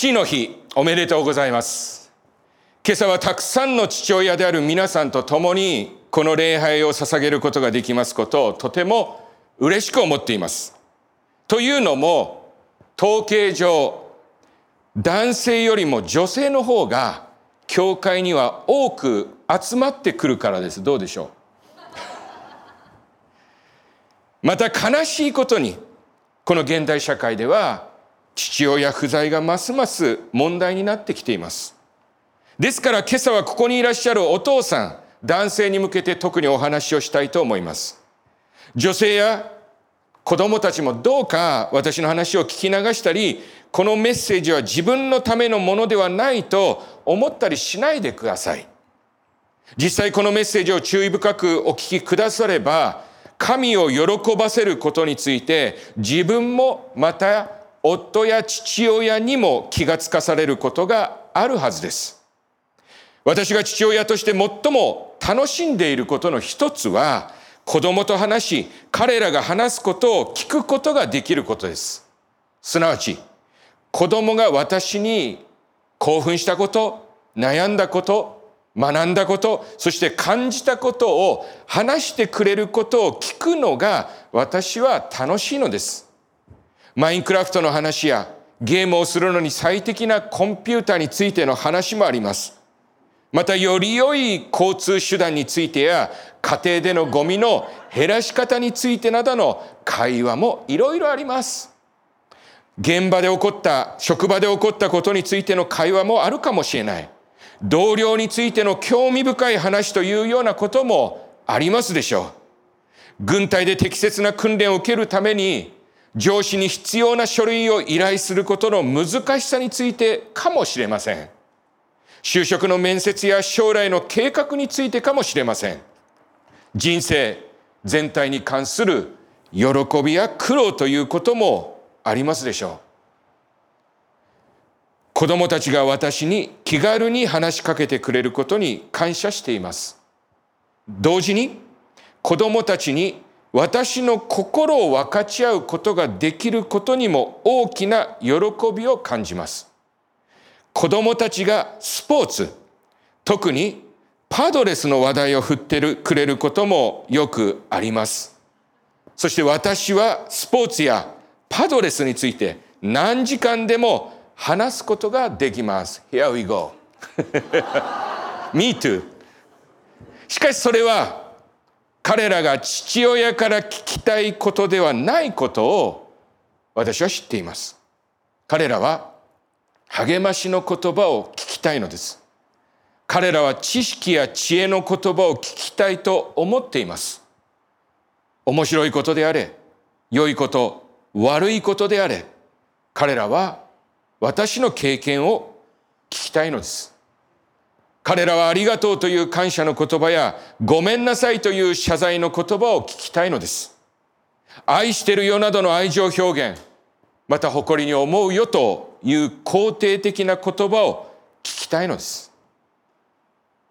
[0.00, 2.10] 父の日おめでとうございます。
[2.82, 9.28] 今朝はたくさんの父親である皆さんと共にこの礼拝を捧げることができますことをとても
[9.58, 10.74] 嬉しく思っています。
[11.46, 12.54] というのも
[12.98, 14.10] 統計上
[14.96, 17.26] 男性よりも女性の方が
[17.66, 19.28] 教会には多く
[19.60, 20.82] 集まってくるからです。
[20.82, 21.24] どうでしょ
[24.42, 24.46] う？
[24.46, 25.76] また悲しいことに
[26.46, 27.89] この現代社会では
[28.40, 31.76] 父親不在がますます問題になってきています。
[32.58, 38.02] ですから今朝はここにいらっしゃるお父さん男性に向けて特にお話をしたいと思います。
[38.74, 39.52] 女性や
[40.24, 43.40] 子供たちもどうか私の話を聞き流したり
[43.70, 48.66] このメッセージは自分のためのものではないと思ったりしないでください。
[49.76, 53.04] 実際このメッセージを注意深くお聞きくだされば
[53.36, 62.20] 神を喜ばせることについて自分もまた夫や父親にも気がつかされることがあるはずです。
[63.24, 67.32] 私が父親として最も楽しんでいることの一つは
[67.64, 72.06] 子供と話し彼らが話すことを聞くことができることです。
[72.62, 73.18] すなわち
[73.90, 75.44] 子供が私に
[75.98, 78.40] 興奮したこと悩んだこと
[78.76, 86.09] 学んだことそして感じたことを話してくれることを聞くのが私は楽しいのです。
[87.00, 88.28] マインクラフトの話や
[88.60, 92.60] ゲームをするのに最適なコンピューターについての話もあります。
[93.32, 96.10] またより良い交通手段についてや
[96.42, 101.74] 家庭でのゴミの減らし方についてなどの会話もいろいろあります。
[102.78, 107.08] 現場で起こった、職場で起こったことについての会話もあるかもしれない。
[107.62, 112.30] 同僚についての興味深い話というようなこともありますでしょう。
[113.20, 115.79] 軍隊で適切な訓練を受けるために
[116.16, 121.28] 上司に必要な書類を依頼することの難しさについてかもしれません。
[122.22, 125.80] 就職の面接や将来の計画についてかもしれません。
[126.74, 127.38] 人生
[127.84, 129.08] 全体に関する
[129.52, 129.66] 喜
[130.04, 132.90] びや苦労ということもありますでしょう。
[135.12, 140.00] 子供たちが私に気軽に話しかけてくれることに感謝しています。
[140.88, 141.58] 同時に
[142.22, 148.36] 子供たちに私の心を分かち合うことができることにも大きな喜
[148.74, 149.68] びを感じます。
[150.72, 152.54] 子供たちがスポーツ、
[153.24, 153.84] 特に
[154.28, 158.38] パドレスの話題を振ってるくれることもよくあります。
[159.16, 161.12] そして私はスポーツや
[161.48, 166.02] パドレスについて何時間でも話すことができます。
[166.12, 166.72] Here we go.
[168.54, 169.02] Me too.
[170.28, 171.19] しかしそれは
[172.02, 176.14] 彼らが父親から聞きたいことではないことを
[176.74, 177.78] 私は知っています。
[178.46, 179.12] 彼らは
[179.86, 182.22] 励ましの言葉を聞きたいのです。
[183.06, 187.22] 彼らは知識や知恵の言葉を聞きたいと思っています。
[188.46, 189.56] 面白いことであれ、
[190.10, 192.24] 良いこと、悪いことであれ、
[192.94, 193.64] 彼らは
[194.20, 195.58] 私の経験を
[196.08, 196.94] 聞きたいのです。
[198.02, 203.76] 彼らはありがとうという感謝の言葉やごめんなさいという謝罪の言葉を聞きたいのです。
[204.66, 206.60] 愛してるよなどの愛情表現、
[207.28, 212.32] また誇りに思うよという肯定的な言葉を聞きたいのです。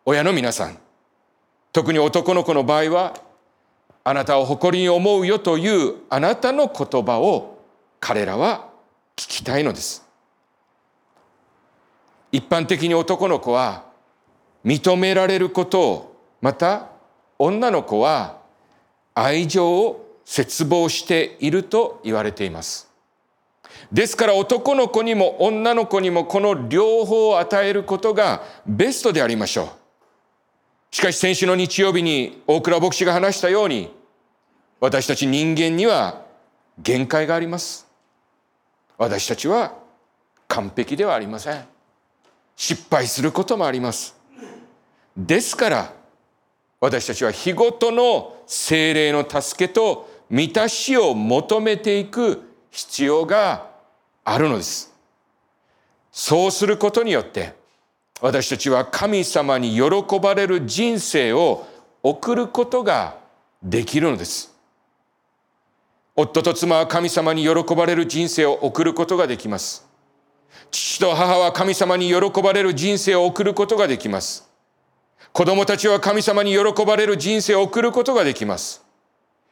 [0.05, 0.77] 親の皆さん、
[1.73, 3.15] 特に男の子の場合は、
[4.03, 7.59] あなたを誇りに思うよというあなたの言葉を
[7.99, 8.69] 彼らは
[9.15, 10.03] 聞きたいのです。
[12.31, 13.88] 一般的に男の子は
[14.65, 16.87] 認められることをまた
[17.37, 18.39] 女の子は
[19.13, 22.89] 愛情を切望していると言われています。
[23.91, 30.95] ですから男の子にも女の子にもこの両方を与えることがベストでありましょう。
[30.95, 33.93] しかし先週の日曜日に大倉牧師が話したように
[34.79, 36.25] 私たち人間には
[36.77, 37.87] 限界があります。
[38.97, 39.73] 私たちは
[40.47, 41.65] 完璧ではありません。
[42.55, 44.18] 失敗することもあります。
[45.19, 45.93] ですから
[46.79, 53.69] 私たちは日ごとの精霊の助けと満たしを求めていく必要が
[54.23, 54.93] あるのです。
[56.11, 57.53] そうすることによって
[58.21, 61.67] 私たちは神様に喜ばれる人生を
[62.01, 63.17] 送ることが
[63.61, 64.55] できるのです。
[66.15, 69.85] 夫と妻は神様に喜ばれる人生を送ることができます。
[70.71, 74.48] 父と母は神様に喜ばれる人生を送ることができます。
[75.33, 78.83] 子供たちは神様に喜ばれる人生を送ることができます。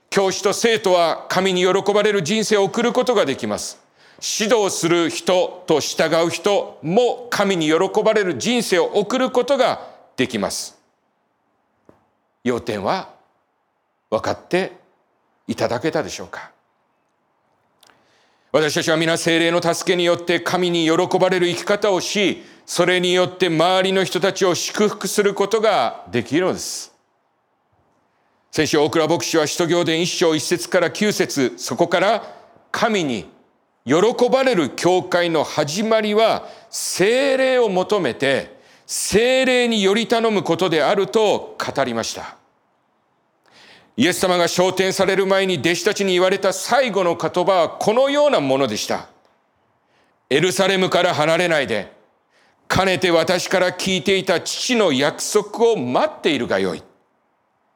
[0.10, 3.80] 教師と生徒は神に喜ばれる人生を送ることができます。
[4.20, 10.78] 指導する人と従う人も神に喜ばれる人生を送ることができます。
[12.44, 13.10] 要点は
[14.10, 14.72] 分かって
[15.48, 16.52] いただけたでしょうか
[18.52, 26.94] 私たちは皆精霊の助けによって神に喜ばれる生き方をし、それによって周りの人たちを祝福することができるのです。
[28.52, 32.36] 先週大倉牧師は使徒行伝一章一節から九節そこから
[32.70, 33.30] 神に
[33.86, 33.96] 喜
[34.30, 42.36] ばれる教会の始まりは精霊を求めて精霊により頼むことであると語りました。
[43.96, 49.08] イエス様が昇天される前に弟子たちに言われた最後の言葉はこのようなものでした。
[50.30, 51.96] エルサレムから離れないで、
[52.68, 56.84] かねて私から聞いていた父の約束を待っているがよい。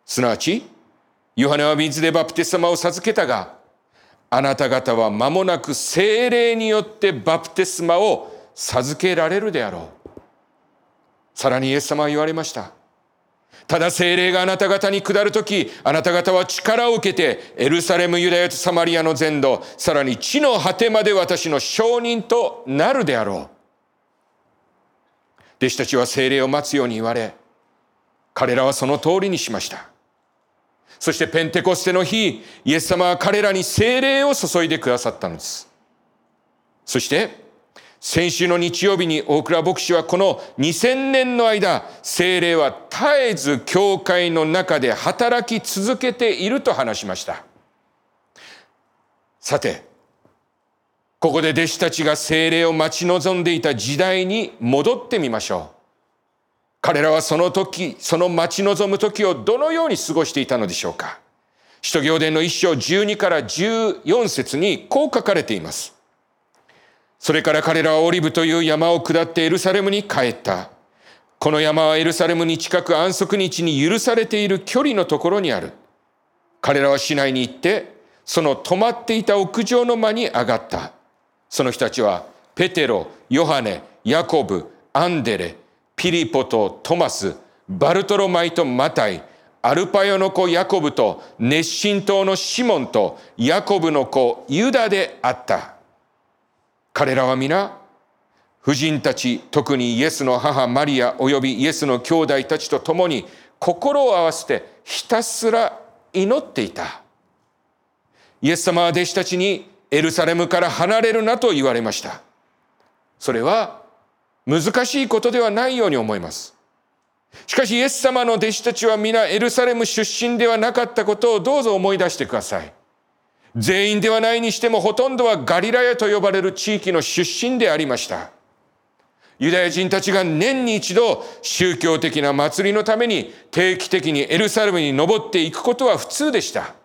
[0.06, 0.64] すなわち、
[1.36, 3.56] ヨハネは水でバプテスマを授けたが、
[4.30, 10.10] あなた方は間もなく精霊によってバプテスマを授けられるであろう。
[11.34, 12.72] さらにイエス様は言われました。
[13.68, 23.61] ただ精霊があなた方に下るとき、あなた方は力を受けて、エルサレム、ユダヤとサマリアの全土、さらに地の果てまで私の証人となるであろう。
[25.62, 27.36] 弟子たちは精霊を待つように言われ、
[28.34, 29.90] 彼らはその通りにしました。
[31.00, 35.70] そしてペンテコステの日、イエス様は彼らに精霊を注いでくださったのです。
[36.84, 37.42] そして、
[38.00, 47.44] 先週の日曜日に大倉牧師はこの2000年の間、精霊は絶えず教会の中で働き続けていると話しました。
[49.40, 49.91] さて、
[51.22, 55.76] ここで弟子たちが精霊を待ち望んでいた時代に戻ってみましょう。
[56.82, 61.20] 彼らはその時、その待ち望む時をどのように過ごしていたのでしょうか。
[61.84, 65.94] 使徒行伝の一章12から14節にこう書かれています。
[67.20, 70.72] それから彼らはオリブという山を下ってエルサレムに帰った。
[71.38, 75.74] この山はエルサレムに近く安息日に許されている距離のところにある。
[76.62, 77.94] 彼らは市内に行って、
[78.26, 80.94] その泊まっていた屋上の間に上がった。
[81.52, 82.26] その人たちは、
[82.56, 85.56] ペテロ、ヨハネ、ヤコブ、アンデレ、
[85.98, 87.36] ピリポとトマス、
[87.68, 89.22] バルトロマイとマタイ、
[89.62, 95.76] アルパヨの子ヤコブと熱心党のシモンとヤコブの子ユダであった。
[96.94, 97.78] 彼らは皆、
[98.62, 103.28] 婦人たち、特にイエスの母マリア及びイエスの兄弟たちと共に
[103.60, 105.78] 心を合わせてひたすら
[106.14, 107.02] 祈っていた。
[108.42, 112.22] イエス様は弟子たちにエルサレムから離れるなと言われました。
[113.20, 113.82] それは
[114.46, 116.56] 難しいことではないように思います。
[117.46, 122.74] しかしイエス様の弟子たちは皆エルサレム出身ではなかったことをどうぞ思い出してください。
[123.56, 128.32] 全員ではないにしてもほとんどはガリラヤと呼ばれる地域の出身でありました。
[129.40, 136.76] ユダヤ人たちが年に一度宗教的な祭りのために定期的にエルサレムに登っていくことは普通でした。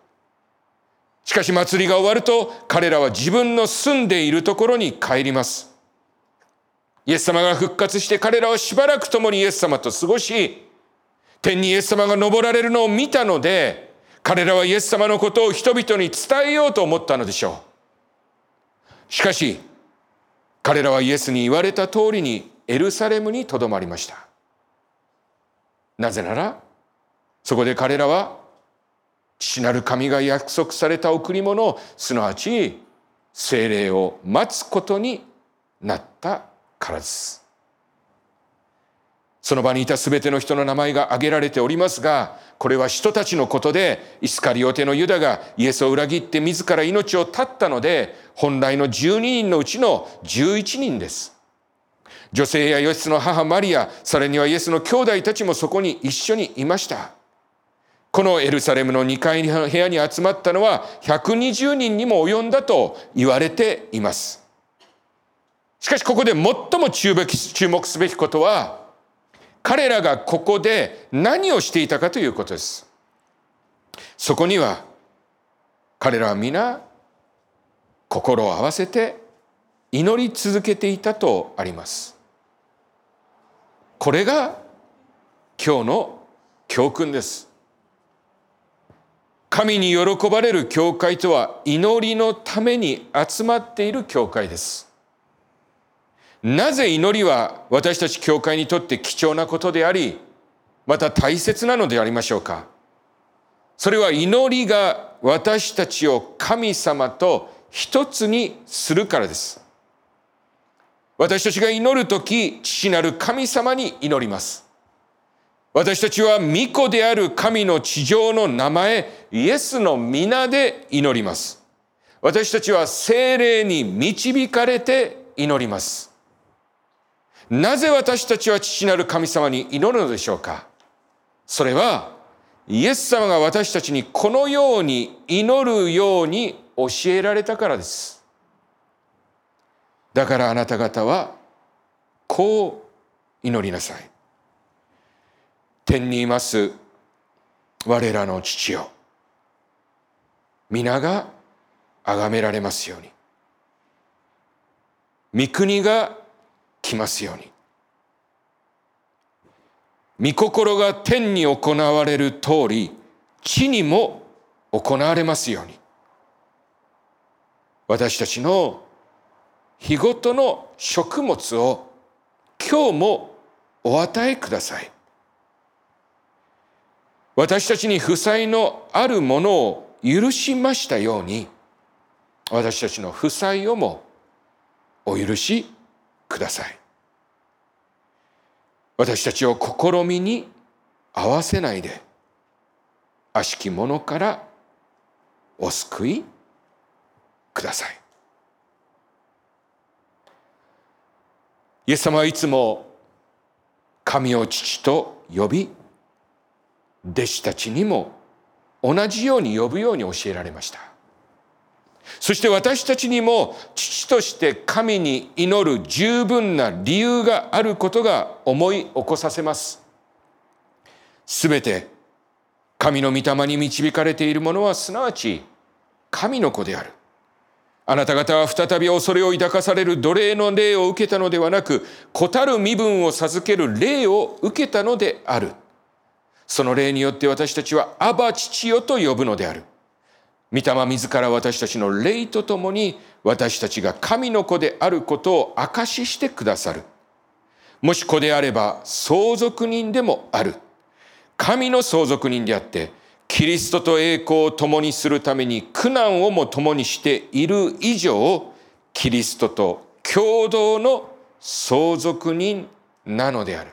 [1.27, 5.69] しかし祭りが終わると彼らは自分の住んでいるところに帰ります。
[7.05, 10.65] イエス様が復活して彼らはしばらく共にイエス様と過ごし、
[11.41, 13.93] 天にイエス様が登られるのを見たので、
[14.23, 17.61] 彼らはイエス様のことを人々に伝えようと思ったのでしょ
[19.09, 19.13] う。
[19.13, 19.59] しかし、
[20.63, 24.27] 彼らはイエスに言われた通りにエルサレムにとどまりました。
[25.97, 26.61] なぜなら、
[27.43, 28.46] そこで彼らは
[29.39, 32.81] 父なる神が約束された贈り物すなわち
[33.33, 35.23] 精霊を待つことに
[35.81, 36.45] なった
[36.79, 37.43] からです。
[39.47, 51.33] その場にいた全ての人の名前が挙げられておりますが、これは人たちのことで、イスカリオテのユダがイエスを裏切って自ら命を絶ったので、本来の12人のうちの11人です。
[52.33, 57.11] 女性やイエスの母マリア、さらにはイエスの兄弟たちもそこに一緒にいました。
[58.17, 64.43] このエルサレムの2階の部屋に集まったのは120人にも及んだと言われています。
[65.79, 68.87] しかしここで最も注目すべきことは、
[69.61, 72.89] 彼らがここで何をしていたかということです。
[74.17, 74.83] そこには
[75.99, 76.81] 彼らは皆
[78.07, 79.15] 心を合わせて
[79.91, 82.17] 祈り続けていたとあります。
[83.99, 84.57] これが
[85.63, 86.27] 今日の
[86.67, 87.46] 教訓です。
[89.57, 94.87] 神に喜ばれる教会とは祈りのために集まっている教会です。
[96.43, 100.19] なぜ祈りは私たち教会にとって貴重なことであり、
[100.85, 102.67] また大切なのでありましょうか？
[103.77, 109.59] それは祈りが私たちを神様と一つにするからです。
[111.17, 114.66] 私たちが祈るとき、父なる神様に祈ります。
[115.77, 121.63] 私たちは御子である神の地上の名前、イエスの皆で祈ります。
[122.19, 126.11] 私たちは精霊に導かれて祈ります。
[127.51, 130.65] なぜ私たちは父なる神様に祈るのでしょうか？
[131.45, 132.11] それは
[132.67, 138.25] イエス様が私たちにこのように祈るように教えられたからです。
[140.15, 141.35] だからあなた方は
[142.25, 142.89] こ
[143.43, 144.09] う祈りなさい。
[145.87, 146.73] 天にいます
[147.85, 148.91] 我らの父よ。
[150.69, 151.27] 皆が
[152.03, 153.01] 崇められますよう
[155.31, 155.47] に。
[155.47, 156.17] 御国が
[156.81, 157.37] 来ますよう
[160.17, 160.33] に。
[160.33, 162.91] 御心が天に行われる通り、
[163.41, 164.23] 地にも
[164.73, 165.79] 行われますように。
[167.87, 168.83] 私たちの
[169.77, 171.93] 日ごとの食物を
[172.59, 173.37] 今日も
[173.85, 174.91] お与えください。
[177.37, 181.47] 私たちに負債のあるものを許しましたように、
[182.51, 184.03] 私たちの負債をも
[185.05, 185.65] お許し
[186.27, 186.77] ください。
[188.97, 190.49] 私たちを試みに
[191.13, 192.01] 合わせないで
[193.33, 194.43] 悪しき者から
[195.59, 196.23] お救い
[197.53, 197.99] ください
[201.87, 202.85] イエス様はいつも
[204.03, 205.69] 神を父と呼び
[207.11, 208.11] 弟子たちにも
[208.83, 210.79] 同じように呼ぶように教えられました
[212.19, 219.83] そして私たちにも父として神に祈る十分な理由があることが思い起こさせます。
[221.25, 221.87] すべて
[222.77, 225.43] 神の御霊に導かれているものはすなわち
[226.09, 226.91] 神の子である。
[227.85, 235.53] あなた方は再び恐れを抱かされる奴隷の霊を受けたのではなく、子たる身分を授ける霊を受けたのである。
[236.47, 239.63] その霊によって私たちはアバ父よと呼ぶのである。
[240.51, 246.83] 御霊自ら私たちの霊とともに私たちが神の子であることを証ししてくださる。
[247.81, 250.55] もし子であれば相続人でもある。
[251.35, 252.91] 神の相続人であって、
[253.27, 258.53] キリストと栄光を共にするために苦難をも共にしている以上、
[258.93, 262.67] キリストと共同の相続人
[263.05, 263.71] なのである。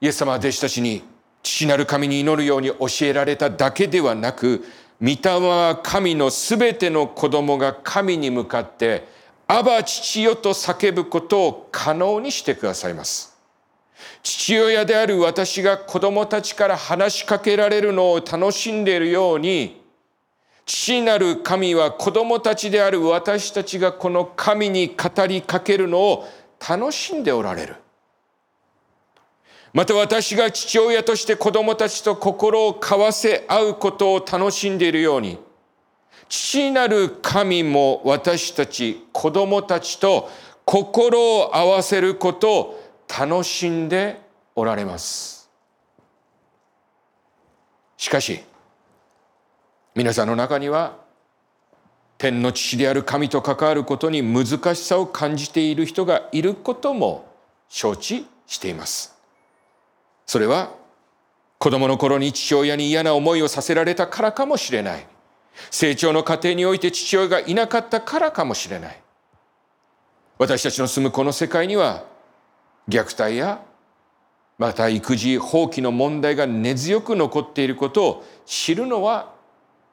[0.00, 1.02] イエス様は弟子たちに
[1.42, 4.64] 父なる神に祈るように教えられただけではなく、
[5.00, 9.06] 御霊は神のすべての子供が神に向かって、
[9.46, 13.36] アバ父よと叫ぶことを可能にしてくださいます。
[14.22, 19.82] 父親である私が子供たちから話しかけられるのを楽しんでいるように、
[20.64, 26.28] 父なる神は子供たちである私たちがこの神に語りかけるのを
[26.66, 27.76] 楽しんでおられる。
[29.72, 35.38] また私が父親として子供たちと心を交わせ合うことを楽しんでいるように、
[36.28, 40.28] 父なる神も私たち子供たちと
[40.64, 44.20] 心を合わせることを楽しんで
[44.56, 45.48] おられます。
[47.96, 48.40] しかし、
[49.94, 50.98] 皆さんの中には、
[52.18, 57.26] 天の父である神と関わることに難しさを感じている人がいることも
[57.68, 59.19] 承知しています。
[60.30, 60.70] それは
[61.58, 65.04] 子供の頃に父親に嫌な思いをさせられたからかもしれない。
[65.72, 69.00] 成長の過程において父親がいなかったからかもしれない。
[70.38, 72.04] 私たちの住むこの世界には
[72.88, 73.60] 虐待や
[74.56, 79.34] また育児放棄の問題が根強く残っていることを知るのは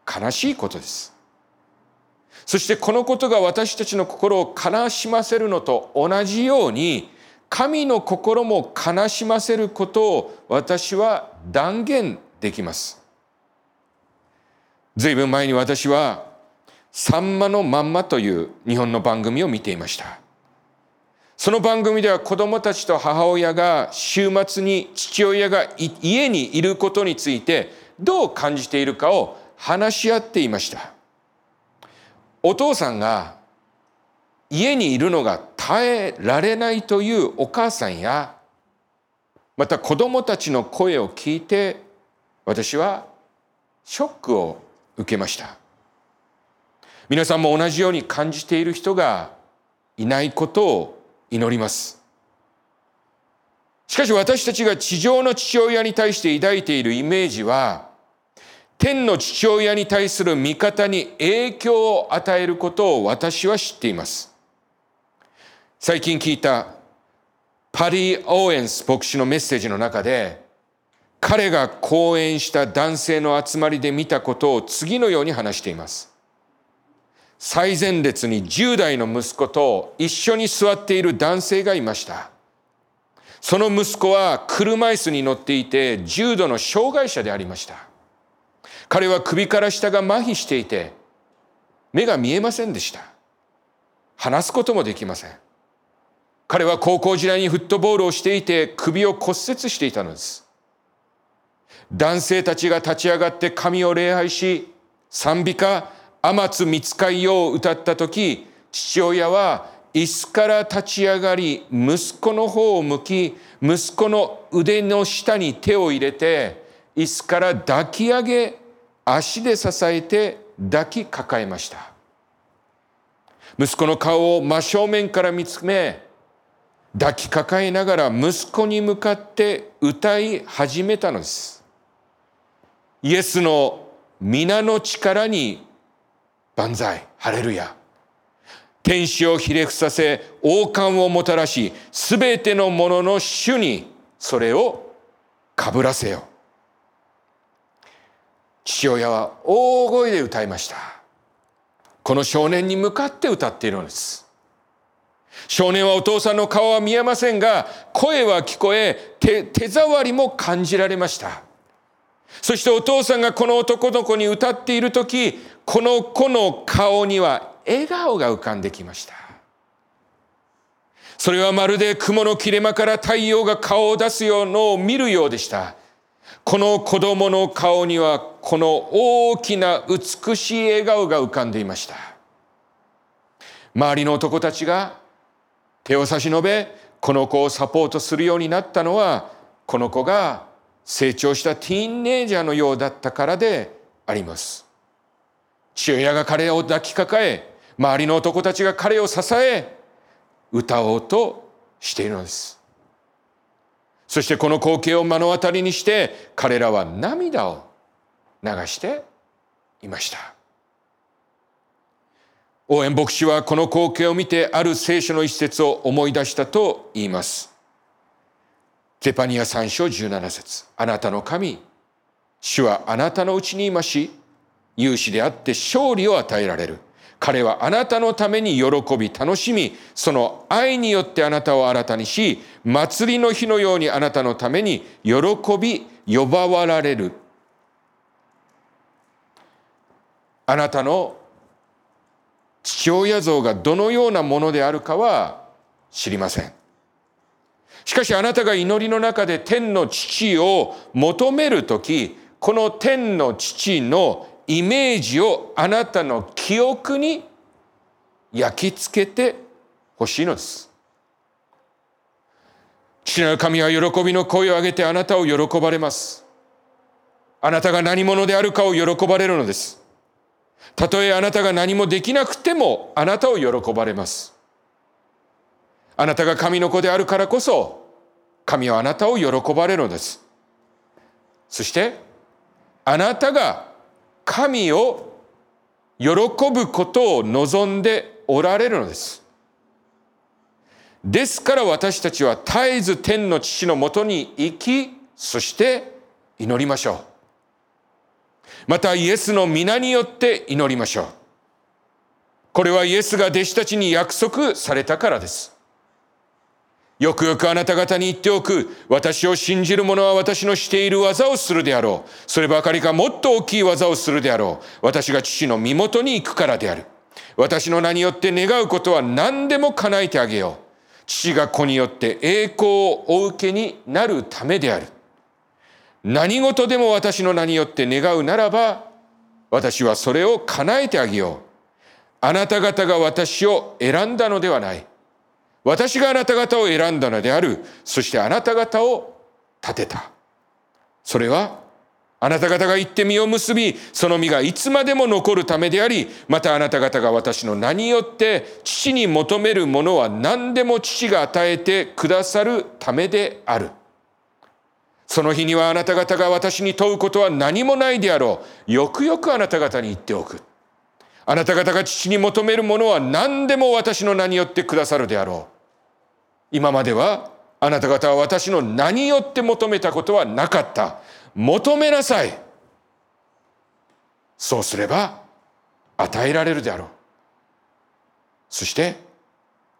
[0.05, 1.15] 悲しいことです。
[2.45, 7.16] そしてこのことが私たちの心を悲しませるのと同じように
[7.49, 13.01] 神の心も悲しませることを私は断言できます。
[14.95, 16.25] ずいぶん前に私は、
[16.91, 20.19] さんまのまんまという日本の番組を見ていました。
[21.37, 30.93] その番組では子供たちと母親が週末に父親が家にいることについてどう感じているかを話し合っていました。
[32.41, 33.37] お父さんが
[34.49, 38.37] 家にいるのが耐えられないというお母さんや
[39.57, 41.81] また子供たちの声を聞いて
[42.45, 43.05] 私は
[43.83, 44.63] ショックを
[44.95, 45.57] 受けました
[47.09, 49.31] 皆さんも同じように感じている人が
[49.97, 52.01] いないことを祈ります
[53.87, 57.89] しかし私たちが地上の父親に対して抱いているイメージは
[58.77, 64.36] 天の父親に対する見方に影響を与えることを私は知っています。
[65.79, 66.73] 最近聞いた
[67.71, 70.43] パリー・オーエンス牧師のメッセージの中で
[71.19, 76.11] 彼が講演した男性の集まりで見たことを次のように話しています。
[77.37, 82.31] 最前列に10代の息子と一緒に座っている男性がいました。
[83.39, 87.87] その息子は車椅子に乗っていて重度の障害者でありました。
[88.89, 90.93] 彼は首から下が麻痺していて
[91.93, 93.01] 目が見えませんでした。
[94.15, 95.31] 話すこともできません。
[96.47, 99.35] 彼は高校時代にフットボールをしていて首を骨折
[99.69, 100.47] していたのです。
[101.91, 104.73] 男性たちが立ち上がって神を礼拝し、
[105.09, 116.63] 賛美歌、天津見つかいよう歌った時、父親は椅子から立ち上がり、息子の方を向き、息子の腕の下に手を入れて、
[116.95, 118.57] 椅子から抱き上げ、
[119.03, 121.91] 足で支えて抱きかかえました。
[123.57, 126.06] 息子の顔を真正面から見つめ、
[126.93, 131.63] 抱きかかえながら息子に向かって歌い始めたのです。
[133.03, 133.87] イエスの
[134.19, 135.65] 皆の力に
[136.55, 137.75] 万歳、ハレルヤ。
[138.81, 144.95] 天使をひれ伏させ、王冠をもたらし、すべてのものの主にそれを
[145.55, 146.23] かぶらせよ。
[148.63, 150.75] 父親は大声で歌いました。
[152.03, 154.26] この少年に向かって歌っているのです。
[155.47, 161.43] 少年はお父さんの顔は見えませんが、声は聞こえ、手手触りも感じられました。
[162.41, 169.13] そしてお父さんがこの男の子に歌っている時、この子の顔には笑顔が浮かんできました。
[171.17, 175.75] それはまるで雲の切れ間から太陽が顔を出すようのを見るようでした。
[176.43, 181.95] この子供の顔にはこの大きな美しい笑顔が浮かんでいました。
[183.73, 184.97] 周りの男たちが
[185.87, 186.67] 手を差し伸べ、
[186.99, 189.31] この子をサポートするようになったのは、
[189.65, 190.45] この子が
[190.83, 193.71] 成長したティーンネイジャーのようだったからで
[194.05, 194.65] あります。
[195.75, 199.77] 父親が彼を抱きかかえ、周りの男たちが彼を支え、
[200.51, 202.59] 歌おうとしているのです。
[204.09, 207.63] そしてこの光景を目の当たりにして、彼らは涙を
[208.43, 209.05] 流して
[209.81, 210.36] いました。
[212.69, 217.49] 応援牧師はこの光景を見てある聖書の一節を思い出したと言います。
[218.99, 221.59] ゼパニア3章17節あなたの神、
[222.41, 224.11] 主はあなたのうちにいまし、
[224.75, 226.79] 勇士であって勝利を与えられる。
[227.19, 235.13] 彼はあなたのために喜び楽しみ、その愛によってあなたを新たにし、祭りの日のようにあなたのために喜
[235.57, 237.13] び呼ばわられる。
[240.45, 241.15] あなたの
[242.67, 245.45] 父親像がどのようなものであるかは
[245.89, 246.51] 知りません。
[247.85, 257.23] しかしあなたが祈りの中で天の父を求めるとき、この天の父のイメージをあなたの記憶に
[258.33, 259.35] 焼き付けて
[259.95, 260.69] ほしいのです。
[263.05, 266.25] 父なる神は喜びの声を上げてあなたを喜ばれます。
[267.39, 269.86] あなたが何者であるかを喜ばれるのです。
[270.75, 274.33] たとえあなたが何もできなくてもあなたを喜ばれます。
[275.95, 277.85] あなたが神の子であるからこそ
[278.45, 280.21] 神はあなたを喜ばれるのです。
[281.49, 281.99] そして
[282.85, 283.71] あなたが
[284.23, 285.21] 神を
[285.97, 286.09] 喜
[286.53, 289.23] ぶことを望んでおられるのです。
[291.03, 295.97] ですから私たちは絶えず天の父のもとに行き、そして
[296.37, 297.16] 祈りましょう。
[298.67, 301.05] またイエスの皆によって祈りましょう。
[302.51, 305.55] これはイエスが弟子たちに約束されたからです。
[306.99, 308.75] よくよくあなた方に言っておく。
[308.89, 312.09] 私を信じる者は私のしている技をするであろう。
[312.25, 314.85] そればかりかもっと大きい技をするであろう。
[314.85, 316.85] 私が父の身元に行くからである。
[317.37, 320.67] 私の名によって願うことは何でも叶えてあげよう。
[321.05, 324.87] 父が子によって栄光をお受けになるためである。
[326.07, 328.85] 何事でも私の名によって願うならば、
[329.51, 331.37] 私はそれを叶えてあげよう。
[332.21, 334.87] あなた方が私を選んだのではない。
[335.65, 337.59] 私があなた方を選んだのである。
[337.83, 339.21] そしてあなた方を
[339.61, 340.09] 立てた。
[341.03, 341.59] それは、
[342.21, 353.71] あなた方が言って実を結び、その実がいつまでも残るためであり、またあなた方が私の名によって父に求めるものは何でも父が与えてくださるためである。
[355.07, 358.71] その日にはあなた方が私に問うことは何もないであろう。
[358.71, 360.43] よくよくあなた方に言っておく。
[361.25, 365.53] あなた方が父に求めるものは何でも私の名によってくださるであろう。
[366.51, 370.99] 今まではあなた方は私の名によって求めたことはなかった。
[371.33, 372.37] 求めなさい。
[374.37, 375.21] そうすれば
[375.95, 376.87] 与えられるであろう。
[378.49, 378.97] そして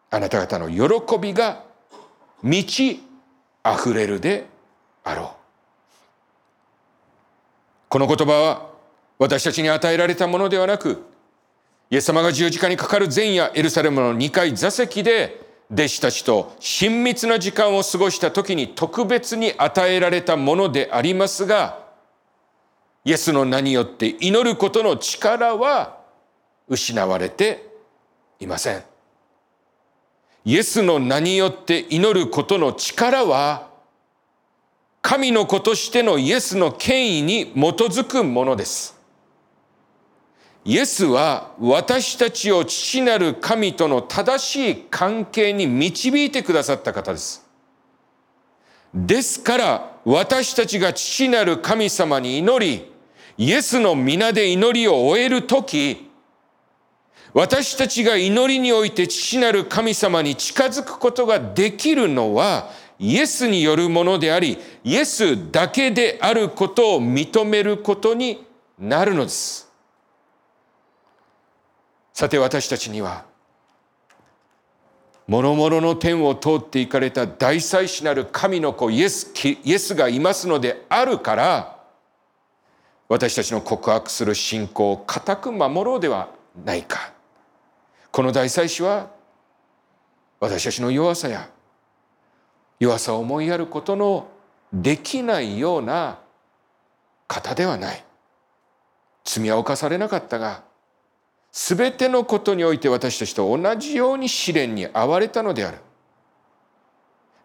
[0.09, 1.63] あなた方の喜びが
[2.41, 3.03] 満ち
[3.65, 4.47] 溢れるで
[5.07, 5.27] あろう。
[7.89, 8.69] この言葉は
[9.17, 11.03] 私たちに与えられたものではなく、
[11.89, 15.41] イエス様が十字架にかかる前夜エルサレムの2階座席で
[15.71, 21.85] 弟子たちと親密な時間を過ごした時に特別に与えられたものでありますが、
[23.05, 25.97] イエスの名によって祈ることの力は
[26.67, 27.65] 失われて
[28.39, 28.83] いません。
[30.43, 33.66] イエスの名によって祈ることの力は、
[35.07, 38.93] 神の子としてのイエスの権威に基づくものです。
[40.65, 47.47] イエスは私たちを父なる神との正しい関係に導いてくださった方です。
[48.93, 52.91] ですから私たちが父なる神様に祈り、
[53.37, 56.11] イエスの皆で祈りを終えるとき、
[57.33, 68.45] 私たちが祈りにおいて父なる神様に近づくことができるのは、イエスによるものであり、イエスだけであることを認めることに
[68.79, 69.67] なるのです。
[72.17, 73.25] さて私たちには
[75.27, 79.31] 諸々の天を通っていかれた大祭司なる神の子イエス
[79.63, 81.77] イエスがいますのであるから
[83.07, 86.29] 私たちの告白する信仰を固く守ろうでは
[86.65, 87.13] ないか
[88.11, 89.11] この大祭司は
[90.39, 91.49] 私たちの弱さや
[92.79, 94.27] 弱さを思いやることの
[94.71, 96.19] できないような
[97.27, 98.03] 方ではない
[99.23, 100.63] 罪は犯されなかったが
[101.51, 105.79] すべてのことにおいて私たちと同じように試練に遭われたのである。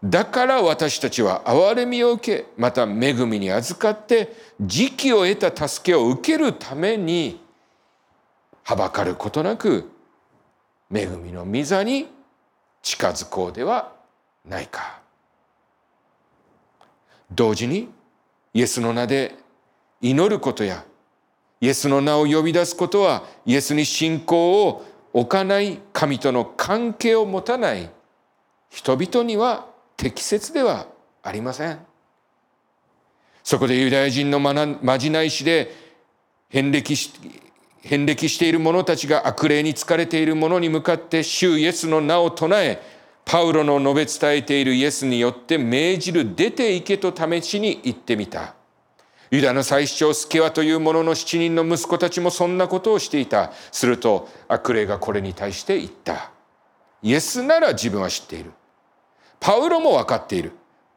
[0.04, 7.40] だから私たちは憐れみを受け、また恵みに預かって、時期を得た助けを受けるために、
[8.64, 9.90] はばかることなく、
[10.92, 12.08] 恵みの御座に
[12.82, 13.92] 近づこうでは
[14.44, 15.01] ないか。
[17.34, 17.88] 同時に、
[18.54, 19.34] イエスの名で
[20.00, 20.84] 祈ることや、
[21.62, 27.88] イエスの名を呼び出すことはイエスに信仰を置かない神との関係を持たない
[28.68, 30.88] 人々には適切では
[31.22, 31.78] ありません。
[33.44, 35.72] そこでユダヤ人のまじないしで
[36.48, 37.12] 遍歴し
[37.80, 42.82] 遍歴している者たちが悪霊に疲れている者に向かって主イエスの名を唱え
[43.24, 48.54] パウロの述べ伝えているイエスによって命じる出て行けと試しに行ってみた。
[49.30, 53.52] ユダの最主張スケワという者の七人の息子たちもそんなことをしていた。
[53.70, 56.30] すると悪霊がこれに対して言った。
[57.02, 58.52] イエスなら自分は知っている。
[59.40, 60.52] パウロも分かっている。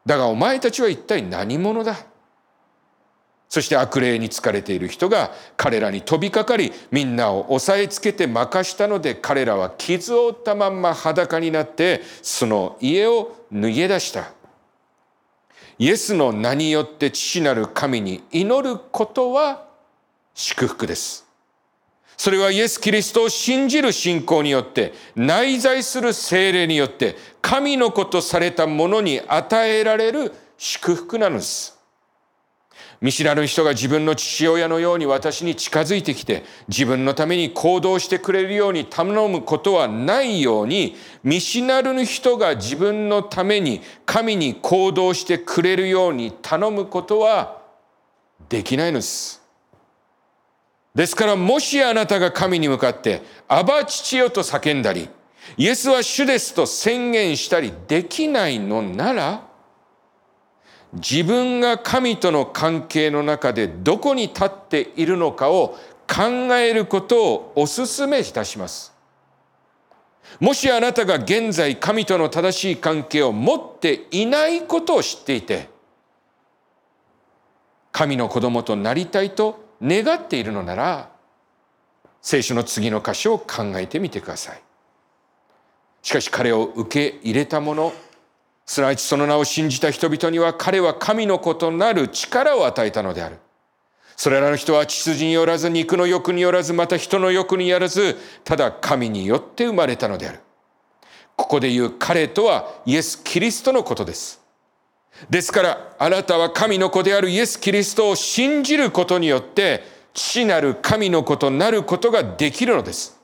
[0.05, 1.95] だがお前たちは一体何者だ？
[3.49, 14.31] そして悪霊に疲れている人が彼らに飛びかかりみんなを押さえつけて任したので彼らは傷を負ったまんま裸になってその家を脱げ出した。
[15.77, 19.67] イエスの名によって父なる神に祈ることは
[20.33, 21.25] 祝福です。
[22.17, 31.74] それはイエス・キリストを信じる信仰によって内在する精霊によって神の子とされたものに与えられる祝福なのです。
[33.05, 47.61] 見知らぬ人が自分の父親のように私に近づいてきて自分のために行動してくれるように頼むことはないように見知らぬ人が自分のために神に行動してくれるように頼むことは
[48.49, 49.39] できないのです。
[50.95, 55.09] ですからもしあなたが神に向かって「アバ父よ」と叫んだり
[55.57, 59.44] 「イエスは主です」と宣言したりできないのなら
[60.95, 65.77] 自分が神との関係の中でどこに立っているのかを
[66.07, 66.23] 考
[66.55, 68.93] えることをお勧めいたします。
[70.39, 75.69] もしあなたが現在神との正しい関係を持っていないことを知っていて、
[77.91, 81.09] 神の子供となりたいと願っているのなら、
[82.21, 84.61] 聖書の次の箇所を考えてみてください。
[86.01, 87.93] しかし彼を受け入れた者、
[88.65, 93.37] すなわちその名を信じた人々には彼は神の子となる力を与えたのである。
[94.17, 100.39] それらの人は血筋によらず肉の欲によらずまた人の欲によらずただ神によって生まれたのである。
[101.35, 104.41] ここで言う彼とはイエス・キリストのことです。
[105.29, 113.14] ですからあなたは神の子であるイエス・キリストを信じることによって父なる神の子となることができるのです。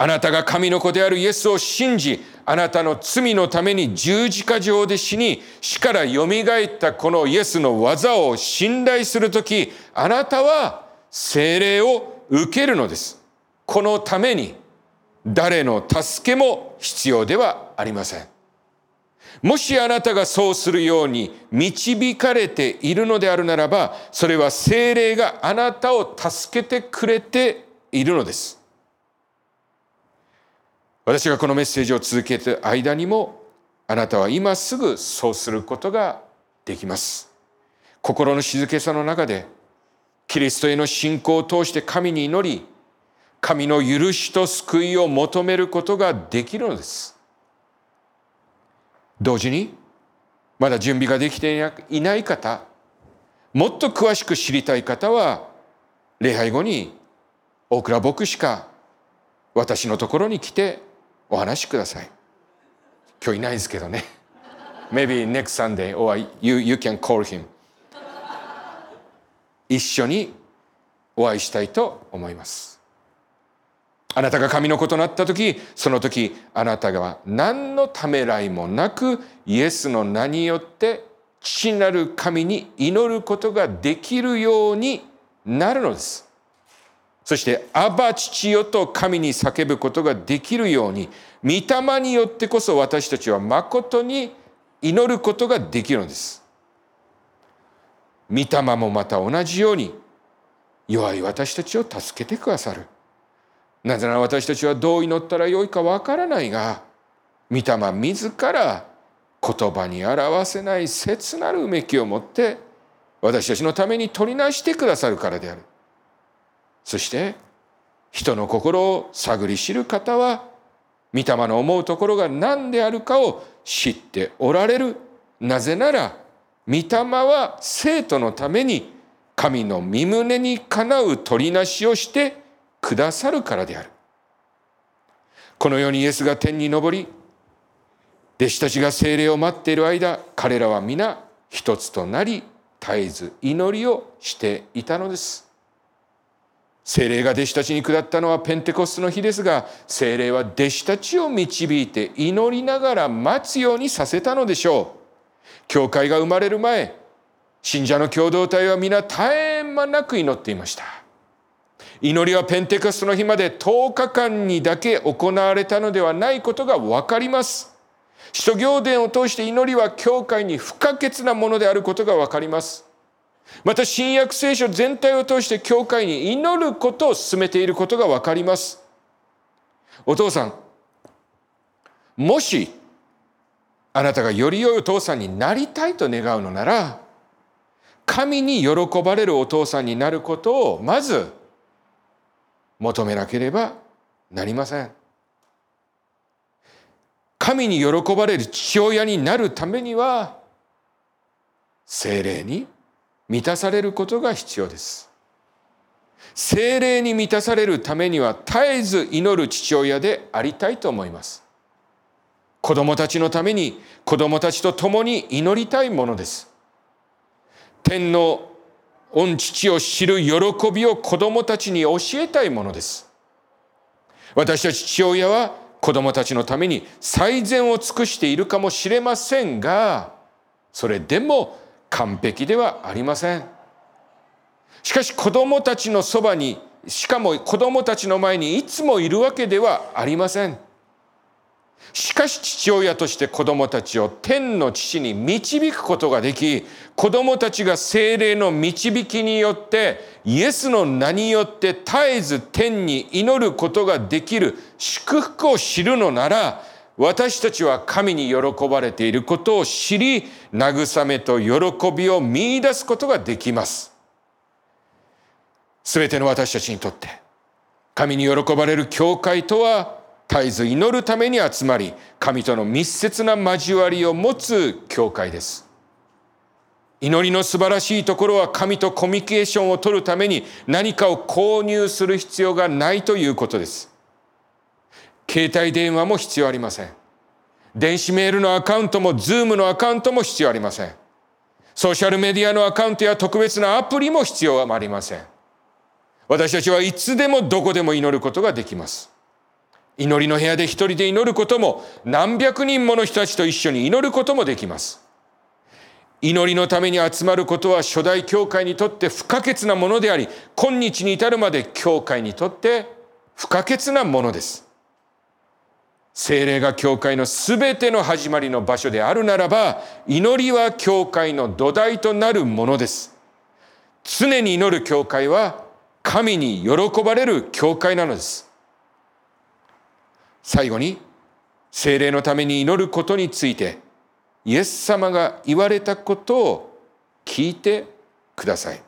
[0.00, 13.22] あなたが神の子であるイエスを信じ、あなたの罪のために十字架上で死に、死から蘇ったこのイエスの技を信頼するとき、あなたは精霊を受けるのです。
[13.66, 14.54] このために
[15.26, 18.26] 誰の助けも必要ではありません。
[19.42, 28.59] もしあなたがそうするように導かれているのであるならば、それは精霊があなたを助けてくれているのです。
[31.10, 33.42] 私がこのメッセージを続けて間にも
[33.88, 36.22] あなたは今すぐそうすることが
[36.64, 37.28] できます。
[38.00, 39.44] 心の静けさの中で
[40.28, 42.64] キリストへの信仰を通して神に祈り
[43.40, 47.18] 神の許しと救いを求めることができるのです。
[49.20, 49.74] 同時に
[50.60, 52.62] まだ準備ができていない方
[53.52, 55.48] もっと詳しく知りたい方は
[56.20, 56.96] 礼拝後に
[57.68, 58.68] 大倉牧師か
[59.54, 60.88] 私のところに来て
[61.30, 62.10] お話しください。
[63.24, 64.04] 今日いないですけどね。
[64.90, 67.44] Maybe next Sunday or you, you can call him.
[69.68, 70.34] 一緒に
[71.14, 72.80] お会いしたいと思います。
[74.12, 81.04] あなたが神の子となった時、その時あなたが何のためらいもなくイエスの名によって
[81.40, 85.02] 父なる神に祈ることができるように
[85.46, 86.29] なるのです。
[87.30, 91.08] そして「アバ父よ」と神に叫ぶことができるように
[91.44, 94.34] 御霊によってこそ私たちは誠に
[94.82, 96.42] 祈ることができるのです。
[98.28, 99.94] 御霊もまた同じように
[100.88, 102.88] 弱い私たちを助けてくださる。
[103.84, 106.82] なぜなら私たちはどう祈ったらよいかわからないが
[107.48, 108.86] 御霊自ら
[109.40, 112.58] 言葉に表せない切なるうめきを持って
[113.20, 115.69] 私たちのために取りなしてくださるからである。
[116.90, 117.36] そして
[118.10, 120.42] 人の心を探り知る方は
[121.14, 124.96] 御霊の思うところが何であるかを知っておられる。
[125.38, 126.16] なぜなら
[126.66, 128.92] 御霊は生徒のために
[129.36, 132.42] 神の身胸にかなう取りなしをして
[132.80, 133.90] くださるからである。
[135.58, 137.06] このようにイエスが天に昇り
[138.34, 142.42] 弟子たちが精霊を待っている間彼らは皆一つとなり
[142.80, 145.49] 絶えず祈りをしていたのです。
[146.84, 155.00] 精霊が弟子たちに下ったのはペンテコステの日ですが精霊は弟子たちを導いて祈りながら待つようにさせたのでしょう。
[155.68, 156.96] 教会が生まれる前
[157.62, 160.84] 信者の共同体は皆絶え間なく祈っていました。
[162.00, 167.76] 祈りはペンテコステの日まで10日間にだけ行われたのではないことが分かります。
[168.32, 172.89] 使徒行伝を通して祈りは教会に不可欠なものであることが分かります。
[173.64, 178.82] また新約聖書全体を通して教会に祈ることを進めていることが分かります。
[180.06, 180.54] お父さん、
[182.16, 182.70] もし
[183.92, 187.00] あなたがより良いお父さんになりたいと願うのなら、
[188.06, 191.32] 神に喜ばれるお父さんになることをまず
[192.78, 193.74] 求めなければ
[194.30, 194.90] なりません。
[197.38, 200.38] 神に喜ばれる父親になるためには
[201.86, 202.66] 精霊に
[203.30, 205.08] 満たされることが必要です。
[206.34, 211.44] 精霊に満たされるためには絶えず祈る父親でありたいと思います。
[212.60, 216.50] 子供たちのために子供たちと共に祈りたいものです。
[217.84, 218.50] 天の
[219.12, 223.08] 御父を知る喜びを子供たちに教えたいものです。
[224.34, 230.14] 私たち父親は子供たちのために最善を尽くしているかもしれませんが、
[230.72, 231.58] それでも
[231.90, 233.44] 完璧ではありません。
[234.82, 240.56] しかし子供たちのそばにしかも子供たちの前にいつもいるわけではありません。
[241.92, 256.62] しかし父親として子供たちを天の父に導くことができ子供たちが精霊の導きによってイエスの名によって絶えず天に祈ることができる祝福を知るのなら
[257.02, 263.96] 私たちは神に喜ばれていることを知り、慰めと喜びを見出すことができます。
[265.82, 267.08] すべての私たちにとって、
[267.94, 275.66] 神に喜ばれる教会とは、絶えず祈るために集まり、神との密接な交わりを持つ教会です。
[277.00, 283.90] 祈りの素晴らしいところは神とコミュニケーションを取るために何かを購入する必要がないということです。
[285.30, 286.88] 携帯電話も必要ありません。
[287.76, 290.90] 電子メールのアカウントも、 Zoom のアカウントも必要ありません。
[291.74, 295.20] ソーシャルメディアのアカウントや特別なアプリも必要はありません。
[296.26, 299.10] 私たちはいつでもどこでも祈ることができます。
[299.96, 305.00] 祈りの部屋で一人で祈ることも何百人もの人たちと一緒に祈ることもできます。
[306.22, 312.86] 祈りのために集まることは初代教会にとって不可欠なものであり、今日に至るまで教会にとって
[313.34, 314.69] 不可欠なものです。
[316.22, 323.16] 精霊が教会のすべての始まりの場所であるならば、祈りは教会の土台となるものです。
[324.04, 325.64] 常に祈る教会は
[326.02, 328.50] 神に喜ばれる教会なのです。
[330.42, 330.98] 最後に、
[331.72, 333.78] 精霊のために祈ることについて、
[334.44, 336.80] イエス様が言われたことを
[337.24, 337.86] 聞いて
[338.36, 338.82] ください。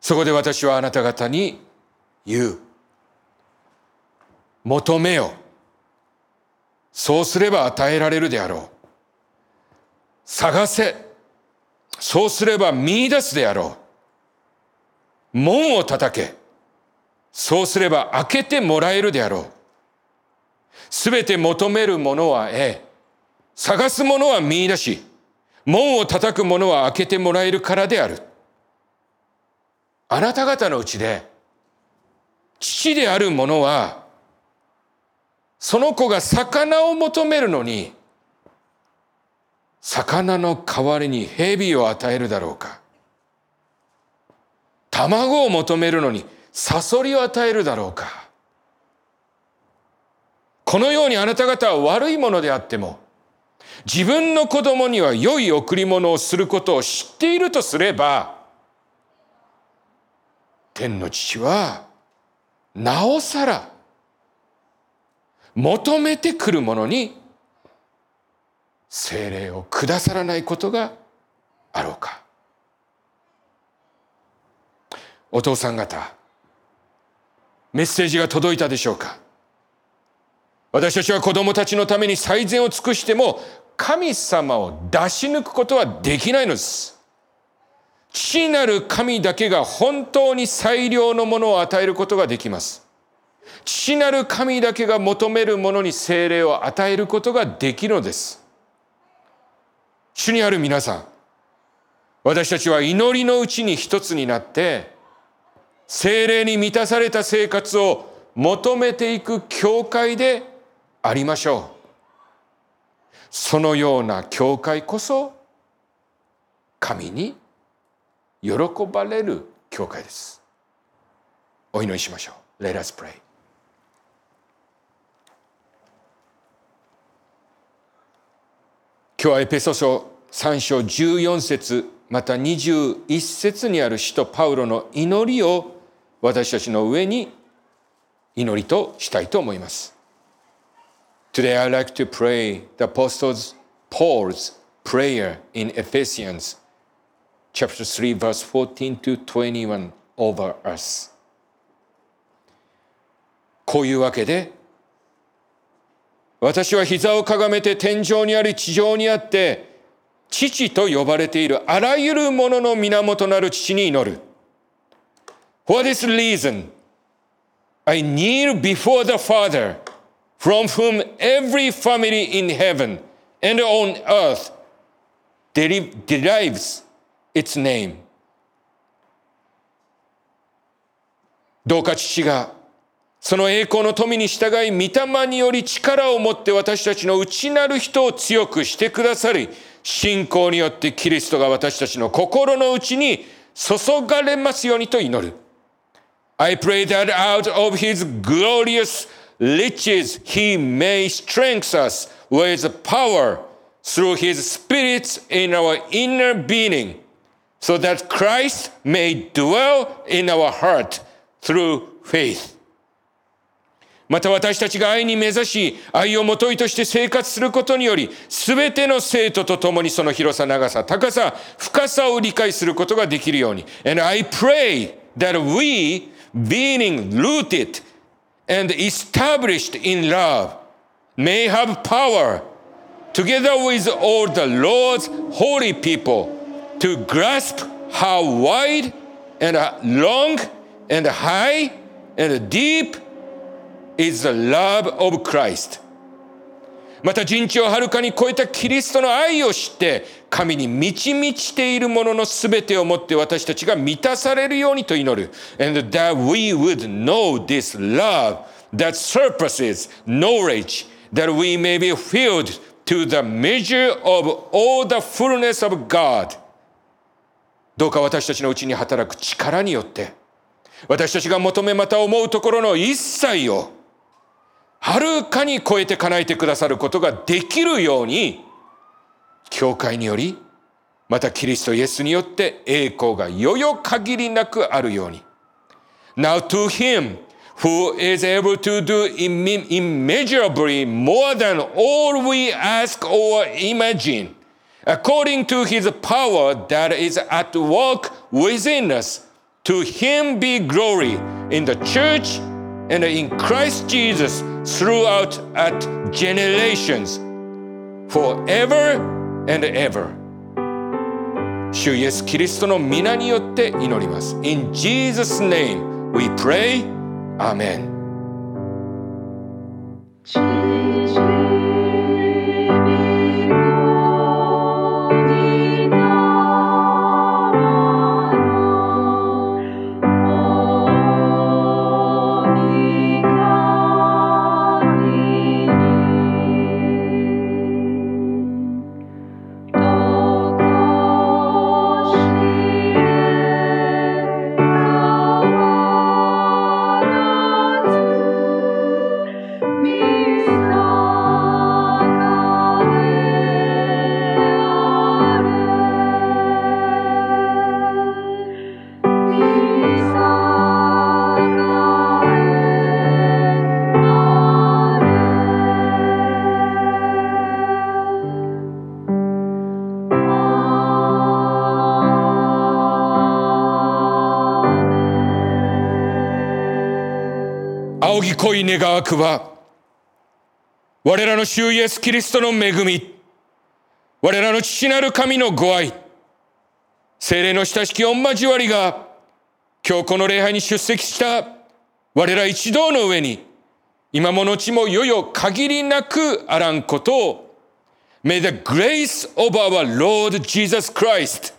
[0.00, 1.60] そこで私はあなた方に
[2.26, 2.73] 言う。
[4.64, 5.34] 求めよ。
[6.92, 8.68] そうすれば与えられるであろう。
[10.24, 10.96] 探せ。
[11.98, 13.76] そうすれば見出すであろ
[15.34, 15.38] う。
[15.38, 16.34] 門を叩け。
[17.32, 19.46] そうすれば開けてもらえるであろう。
[20.88, 22.80] すべて求めるものは得、
[23.54, 25.02] 探すものは見出し、
[25.66, 28.22] 門を叩くものは開けてもらえるからである。
[30.08, 31.28] あなた方のうちで、
[32.60, 34.03] 父である者は、
[35.58, 37.92] その子が魚を求めるのに、
[39.80, 42.80] 魚の代わりに蛇を与えるだろうか。
[44.90, 48.28] 卵を求めるのにサソリを与えるだろうか。
[50.64, 52.98] このようにあなた方は悪いものであっても、
[53.84, 58.38] 自分の子供には良い贈り物をすることを知っているとすれば、
[60.72, 61.86] 天の父は、
[62.74, 63.73] なおさら、
[65.54, 67.16] 求めてくるものに、
[68.88, 70.92] 精霊をくださらないことが
[71.72, 72.22] あろうか。
[75.30, 76.14] お父さん方、
[77.72, 79.18] メッセージが届いたでしょうか
[80.70, 83.40] 私たちは子供たちのために最善を尽くしても
[83.76, 87.00] 神様を出し抜くことはできないのです。
[88.12, 92.83] 父なる神だけが本当に最良のものを与えることができます。
[93.64, 98.42] 父なる神だけが求めるものに精霊を与えることができるのです。
[100.14, 101.04] 主にある皆さん、
[102.22, 104.92] 私たちは祈りのうちに一つになって、
[105.86, 110.42] 精霊に満たされた生活を求めていく教会で
[111.02, 111.74] ありましょう。
[113.30, 115.34] そのような教会こそ
[116.78, 117.34] 神に
[118.42, 118.52] 喜
[118.90, 120.40] ばれる教会です。
[121.72, 122.64] お祈りしましょう。
[122.64, 123.23] Let us pray.
[129.24, 135.80] 今日はエペソ書3章14節また21節にある使徒パウロの祈りを
[136.20, 137.32] 私たちの上に
[138.36, 139.96] 祈りとしたいと思います。
[141.32, 143.56] Today I like to pray the Apostles
[143.88, 146.58] Paul's prayer in Ephesians
[147.54, 151.10] chapter 3 verse 14 to 21 over us.
[153.64, 154.52] こういうわけで
[156.44, 159.80] 私は膝をかがめて天井にあり地上にあって
[160.28, 164.20] 父と呼ばれているあらゆるものの源なる父に祈る。
[165.66, 166.66] For this reason,
[167.86, 169.76] I kneel before the Father
[170.38, 172.98] from whom every family in heaven
[173.42, 174.52] and on earth
[175.54, 176.84] derives
[177.34, 177.94] its name.
[181.64, 182.52] どうか父が
[183.26, 189.48] その栄光の富に従い御霊により力を持って私たちの内なる人を強くしてくださり
[189.82, 195.32] 信仰によってキリストが私たちの心の内に注がれますようにと祈る。
[196.36, 199.08] I pray that out of his glorious
[199.38, 203.38] riches he may strengthen us with power
[203.82, 206.96] through his spirit in our inner being,
[207.58, 211.00] so that Christ may dwell in our heart
[211.40, 212.53] through faith.
[214.08, 223.64] また私たちが愛に目指し、愛をもといとして生活することにより、すべての生徒と共にその広さ、長さ、高さ、深さを理解することができるように。
[223.86, 227.80] And I pray that we, being rooted
[228.46, 230.50] and established in love
[231.16, 232.42] may have power,
[233.14, 236.28] together with all the Lord's holy people,
[236.80, 238.92] to grasp how wide
[239.40, 240.38] and long
[240.90, 241.72] and high
[242.18, 242.96] and deep
[243.98, 245.80] is the love of Christ,
[247.02, 255.30] また人知をはるかに超えたキリストの愛を知って神に満ち満ちているもののすべてをもって私たちが満たされるようにと祈る。
[255.58, 258.38] And that we would know this love
[258.74, 265.64] that surpasses knowledge, that we may be filled to the measure of all the fullness
[265.64, 266.38] of God.
[267.76, 270.14] どうか私たちのうちに働く力によって、
[270.88, 273.72] 私たちが求めまた思うところの一切を、
[274.86, 278.44] はるかに超えて叶えてくださることができるように、
[279.48, 280.36] 教会により、
[281.08, 285.22] またキリストイエスによって栄光がよよ限りなくあるように。
[286.18, 287.16] Now to him
[287.62, 294.34] who is able to do immeasurably more than all we ask or imagine,
[294.84, 299.22] according to his power that is at work within us,
[299.64, 301.18] to him be glory
[301.50, 302.38] in the church
[302.89, 305.79] and in Christ Jesus throughout at
[306.11, 307.17] generations,
[308.11, 310.15] forever and ever.
[311.71, 314.35] 主イエス・キリストの皆によって祈ります。
[314.41, 316.83] In Jesus' name we pray.
[317.37, 317.92] Amen.
[378.36, 379.52] 濃い願わくは、
[381.02, 383.14] 我らの主イエス・キリストの恵み、
[384.20, 385.92] 我らの父なる神のご愛、
[387.18, 389.06] 精霊の親しき御交わりが、
[389.86, 391.48] 今日この礼拝に出席した
[392.14, 393.44] 我ら一同の上に、
[394.12, 397.56] 今も後もよよ限りなくあらんことを、
[398.22, 401.52] May the grace of our Lord Jesus Christ,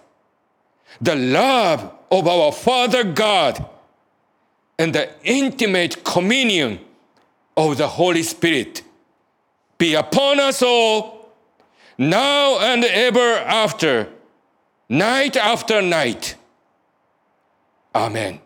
[1.02, 3.75] the love of our Father God,
[4.78, 6.80] and the intimate communion
[7.56, 8.84] of the Holy Spirit
[9.78, 11.34] be upon us all,
[11.98, 14.08] now and ever after,
[14.90, 16.36] night after night.
[17.94, 18.40] Amen.